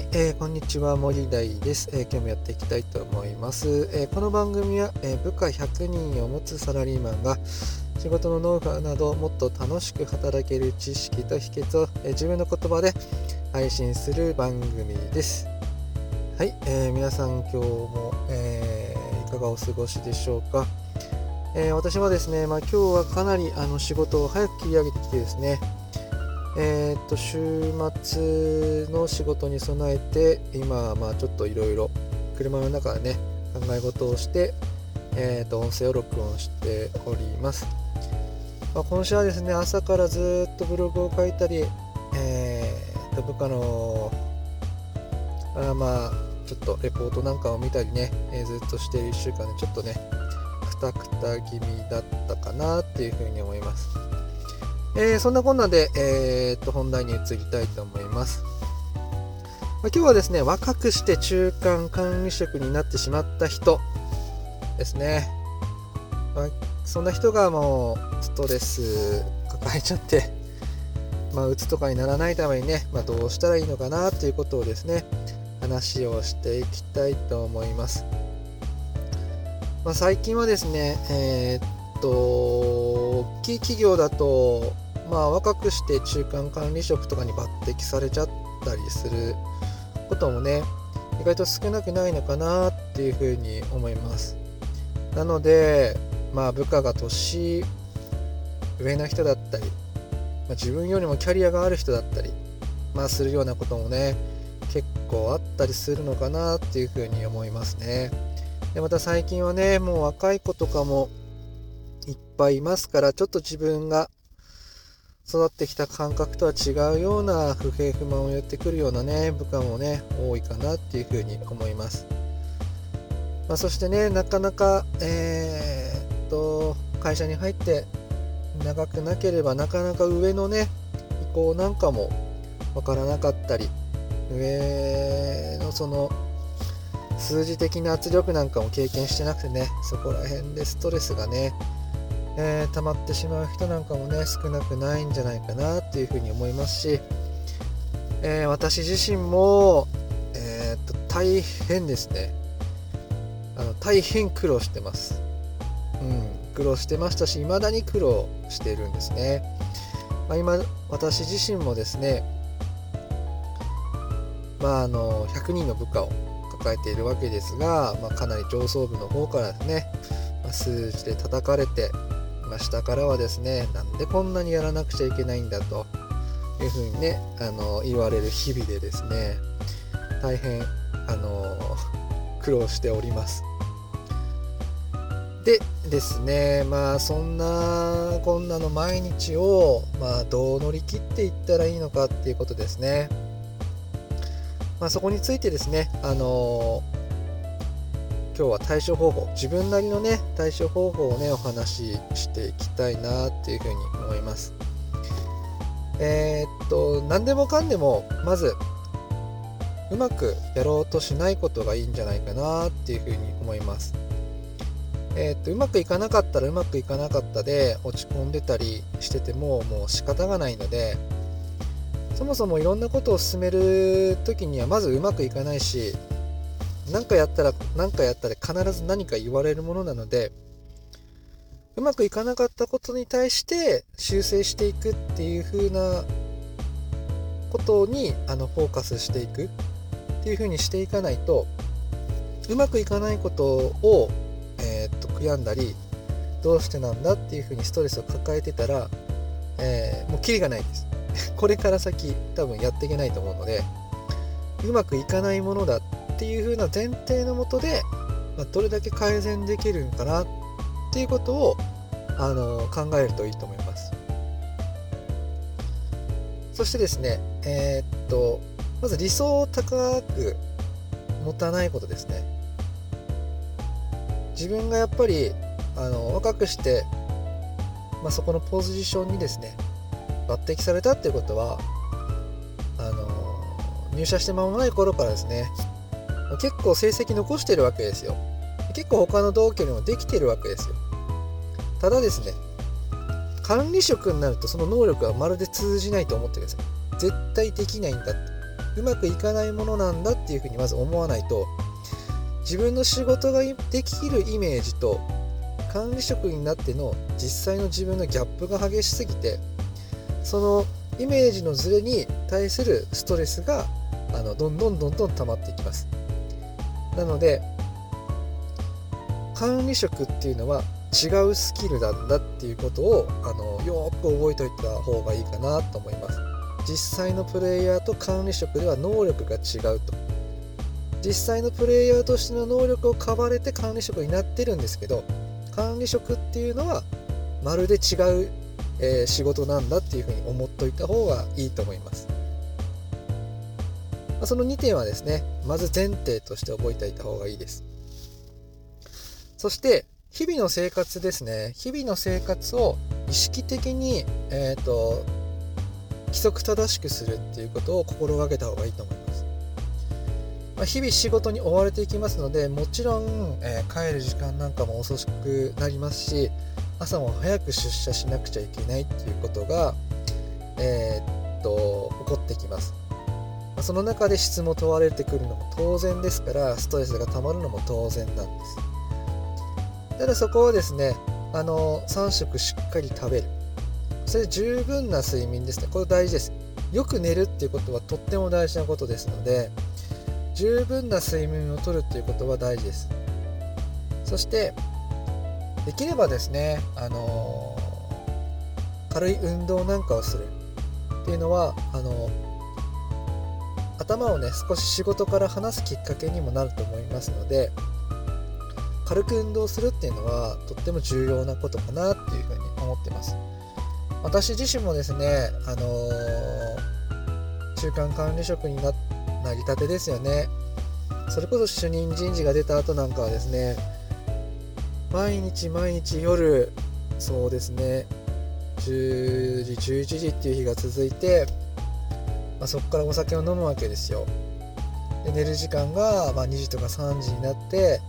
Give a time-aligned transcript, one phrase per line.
[0.00, 7.36] はい、えー、こんにちは森大です、えー、今日もやっていきたいと思います、えー、この番組は、え部下100人を持つサラリーマンが
[7.98, 12.94] 仕事のノウハウなどもっと楽しく働ける知識と秘訣を、え自分の言葉で
[13.52, 15.46] 配信する番組です。
[16.38, 18.96] はい、え皆さん今日も、え
[19.28, 20.66] いかがお過ごしでしょうか、
[21.54, 25.60] え私はですね、まあ、今日はかなりあの仕事を早く切り上げてきてですね
[26.56, 27.38] えー、っと週
[28.02, 31.90] 末の仕事に備えて今まあちょっといろいろ
[32.36, 33.16] 車の中でね
[33.54, 34.52] 考え事をして、
[35.16, 37.66] えー、っと音声を録音しております、
[38.74, 41.64] まあ、今週はですね朝からずっとブログを書いたり、
[42.16, 44.12] えー、っと部下の
[45.56, 46.12] あまあ
[46.46, 49.94] ちょっとレポートなんかを見たりね、えー、ずっとしている1週間でちょっとね
[50.68, 54.09] くたくた気味だったかなっていうふうに思います。
[54.96, 58.42] えー、そんなこんなで、えー、っと本題に移りたいと思います。
[59.82, 63.80] ま、今日はですね、若くして中間管理職になってしまった人
[64.76, 65.28] ですね。
[66.34, 66.48] まあ、
[66.84, 70.30] そんな人がもうストレス抱えちゃって、
[71.32, 75.04] まあ、うつとかにならないためにね、まあ、どうしたらいいのかなっていうことをですね、
[75.60, 78.04] 話をしていきたいと思います。
[79.84, 83.09] まあ、最近はですね、えー、っと、
[83.42, 84.72] きい企業だと、
[85.10, 88.28] まあ、若くして中間管理職とかに抜擢されちゃっ
[88.64, 89.34] たりする
[90.08, 90.62] こともね
[91.20, 94.36] 意外と少なくないのかなっていうふうに思います。
[95.14, 95.96] なので
[96.32, 97.64] まあ部下が年
[98.78, 102.30] 上の人だったり、まあ、自分よりもキャリアがある人だったり
[102.94, 104.16] まあするようなこともね
[104.72, 108.10] 結構あったりするのかなっていうふうに思いますね。
[108.74, 111.08] でまた最近はねもう若い子とかも
[112.40, 114.08] ぱいいますからちょっと自分が
[115.28, 122.06] 育ってきた感覚とは違うような不平不満を言ってくるようなね部下もね多いかなっていうふうに思います、
[123.46, 127.84] まあ、そしてねなかなかえー、っと会社に入って
[128.64, 130.68] 長くなければなかなか上のね
[131.30, 132.08] 意向なんかも
[132.74, 133.68] わからなかったり
[134.32, 136.10] 上のその
[137.18, 141.52] 数字的な圧力なんかも経験してなくてねそこら辺でストレスがね
[142.42, 147.00] えー、溜まってしまう人なんかもね少なくないんじゃないかなっていうふうに思いますし、
[148.22, 149.86] えー、私自身も、
[150.34, 152.32] えー、っと大変ですね。
[153.58, 155.20] あの大変苦労してます、
[156.00, 159.42] うん、苦労してましたし未だに苦労しているんですね、
[160.30, 160.56] まあ、今
[160.88, 162.22] 私自身もですね
[164.62, 166.10] まああの100人の部下を
[166.58, 169.86] 抱えているわけですが、まあ、かなり上層部の方からですね、
[170.50, 171.90] 数字で叩かれて
[172.50, 175.86] まあ、下からはですねなんでこんなにやらなくちゃいけないんだと
[176.60, 179.36] いうふうにねあの言われる日々でですね
[180.20, 180.62] 大変
[181.06, 181.56] あの
[182.42, 183.42] 苦労しております。
[185.44, 185.58] で
[185.88, 193.08] ですねまあそんなこんなの毎日を、まあ、どう乗り切っていったらいいのかっていうことですね。
[194.80, 196.82] まあ、そこについてですね、あの
[198.40, 204.54] 今日は対処方法自分なりのね対処方法をねお話ししていきたいなっていうふうに思います。
[205.98, 208.54] えー、っと何でもかんでもまず
[209.90, 213.92] うまくやろうとしないことがいいんじゃないかなっていうふうに思います。
[215.16, 220.96] えー、っとうまくいかなかったらうまくいかなかったで落ち込んでたりしててももう仕方がないので
[222.14, 225.94] そもそもいろんなことを進める時にはまずうまくいかないし
[226.92, 230.32] 何かやったら何かやったら必ず何か言われるものなので
[231.76, 236.04] うまくいかなかったことに対して修正していくっていう風な
[237.50, 239.48] ことにあのフォーカスしていく。
[240.20, 241.46] っていう風にしていかないと
[242.48, 244.10] うまくいかないことを、
[244.58, 245.74] えー、っと悔やんだり
[246.42, 248.88] どうしてなんだっていう風にストレスを抱えてたら、
[249.58, 250.86] えー、もうキリがないです。
[251.36, 253.62] これから先多分やっていけないと思うので
[254.64, 257.80] うまくいかないものだってっていう風な前提のもとで、
[258.36, 260.26] まあ、どれだけ改善できるのかなっ
[260.92, 261.56] ていうことを
[262.18, 263.90] あの考えるといいと思います。
[266.52, 268.38] そしてですね、えー、っと、
[268.82, 270.36] まず理想を高く
[271.24, 272.22] 持たないことですね。
[274.32, 275.32] 自分がやっぱり
[275.74, 276.84] あの若くして、
[278.02, 279.56] まあ、そこのポジションにですね
[280.28, 281.58] 抜擢されたっていうことは
[282.78, 285.48] あの入社して間もない頃からですね
[286.38, 288.16] 結構成績残してるわけですよ。
[288.74, 290.74] 結構他の同居にもできてるわけですよ。
[291.80, 292.32] ただですね
[293.42, 296.98] 管理職になるとその能力はまるで通じないと思ってください。
[296.98, 298.14] 絶対できないんだ
[298.76, 301.46] うまくいかないものなんだっていうふうにまず思わないと
[302.40, 305.00] 自分の仕事ができるイメージと
[305.72, 309.38] 管理職になっての実際の自分のギャップが激しすぎて
[310.22, 310.64] その
[310.98, 313.64] イメージのズレに対するストレスが
[314.12, 315.86] あのどんどんどんどん溜まっていきます。
[317.00, 317.40] なので
[319.34, 320.62] 管理職っていうのは
[320.92, 326.18] 違うスキルなんだっていうことをあのよく覚えておいた方がいいかなと思います
[326.68, 329.94] 実際のプレイヤーと管理職では能力が違うと
[331.02, 335.02] 実際のプレイヤーとしての能力を買われて管理職になってるんですけど
[335.56, 336.82] 管理職っていうのは
[337.42, 338.30] まるで違う、
[338.78, 342.19] えー、仕事なんだっていうふうに思っといた方がいいと思います。
[344.20, 347.64] ま、その2点はですね、まず前提として覚えておいた方がいいです。
[349.36, 351.52] そして、日々の生活ですね。
[351.56, 352.76] 日々の生活を
[353.08, 355.04] 意識的に、えっ、ー、と、
[356.06, 359.24] 規則正しくするっていうことを心がけた方がいいと思います。
[360.60, 366.30] まあ、日々仕事に追われていきますのでもちろん、えー、帰る時間なんかも遅くなりますし
[366.78, 369.74] 朝も早く出社しなくちゃいけないっていうことが、
[370.58, 372.74] えー、っと起こってきます、
[373.60, 378.56] ま、その中で質も問われてくるのも当然ですからストレスがたまるのも当然なんです。
[379.98, 380.96] ただそこはですね
[381.34, 383.24] あの3食しっかり食べる。
[384.06, 385.68] それで十分な睡眠ですね。
[385.70, 386.32] これ大事です。
[386.72, 389.50] よく寝るっていうことはとっても大事なことですので
[390.34, 392.88] 十分な睡眠をとるっていうことは大事です。
[394.04, 394.54] そして
[395.66, 397.56] できればですね、あの、
[398.88, 400.26] 軽い運動なんかをする
[401.02, 402.08] っていうのはあの、
[403.90, 407.50] 頭をね少し仕事から離すきっかけにもなると思いますので
[408.84, 413.16] 軽く運動するっていうのはとっても重要なことかなっていうふうに思ってます。
[414.02, 418.72] 私自身もですねあのー、中間管理職にな
[419.22, 420.28] なりたてですよね。
[421.10, 423.56] それこそ主任人事が出た後なんかはですね
[424.92, 426.52] 毎日毎日夜
[426.98, 427.86] そうですね
[428.58, 431.26] 10時11時っていう日が続いて、
[432.40, 434.06] まあ、そこからお酒を飲むわけですよ。
[435.04, 437.80] で寝る時間が、ま、2時とか3時になって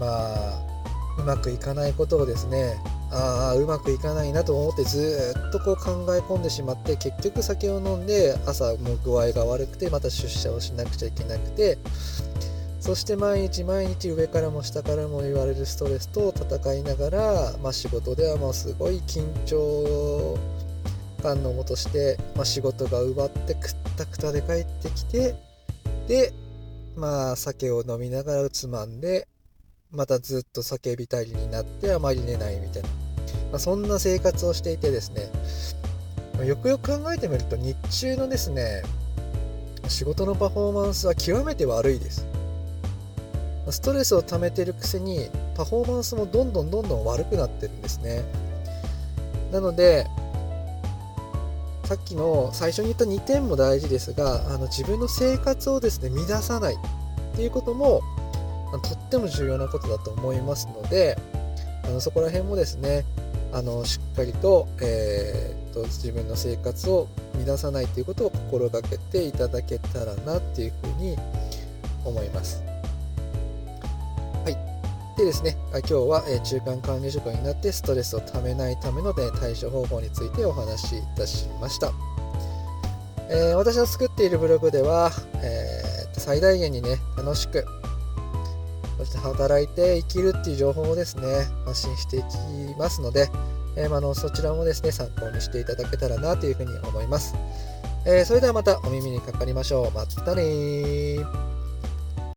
[0.00, 0.68] まあ
[1.18, 2.76] うまくいかないことをですね
[3.10, 11.78] ああうまくいかないなと思ってずっとこう考え込んでしまって結局酒を飲んで朝もう具合が悪くてまた出社をしなくちゃいけなくて
[12.80, 20.38] そして毎日毎日上からも下からも言われるストレスと戦いながら、まあ、仕事ではもうすごい緊張
[21.18, 25.34] 感のもとして、まあ、仕事が奪ってくったくたで帰ってきて
[26.06, 26.32] で
[26.96, 29.28] まあ酒を飲みながらつまんで
[29.90, 32.88] またずっと叫びたりになってあまり寝ないみたいな、
[33.50, 35.30] まあ、そんな生活をしていてですね
[36.46, 38.82] よくよく考えてみると日中のですね
[39.88, 42.26] 仕事のパフォーマンスは極めて悪いです。
[43.70, 48.22] ストレスを溜めてるくせにパフォーマンスもどんどんどんどん悪くなってるんですね。
[49.52, 50.06] なので
[51.88, 56.78] さっきの最初に言った2点も大事ですがあの自分の生活をですね乱さないっ
[57.34, 58.02] ていうことも
[58.82, 61.16] とっても重要なことだと思いますので
[61.84, 63.06] あのそこら辺もですね
[63.54, 67.08] あのしっかりと,、えーと、自分の生活を
[67.46, 71.16] 乱さないということを心がけていただけたらなっていうふうに
[72.04, 72.67] 思います。
[75.18, 81.92] でですね、今日は、中間管理職になってストレスをためないための、対処方法についてお話しいたしました。
[83.28, 85.10] えー、私の作っているブログでは、
[85.42, 87.66] えー、最大限にね、楽しく、
[88.96, 93.28] そして働いて生きるっていう情報をですね、発信していきますので、
[93.74, 97.34] えー、あのそちらもですね、参考にしていただけたらなというふうに思います。
[98.06, 99.90] えー、それではまたお耳にかかりましょう。
[99.90, 101.18] またね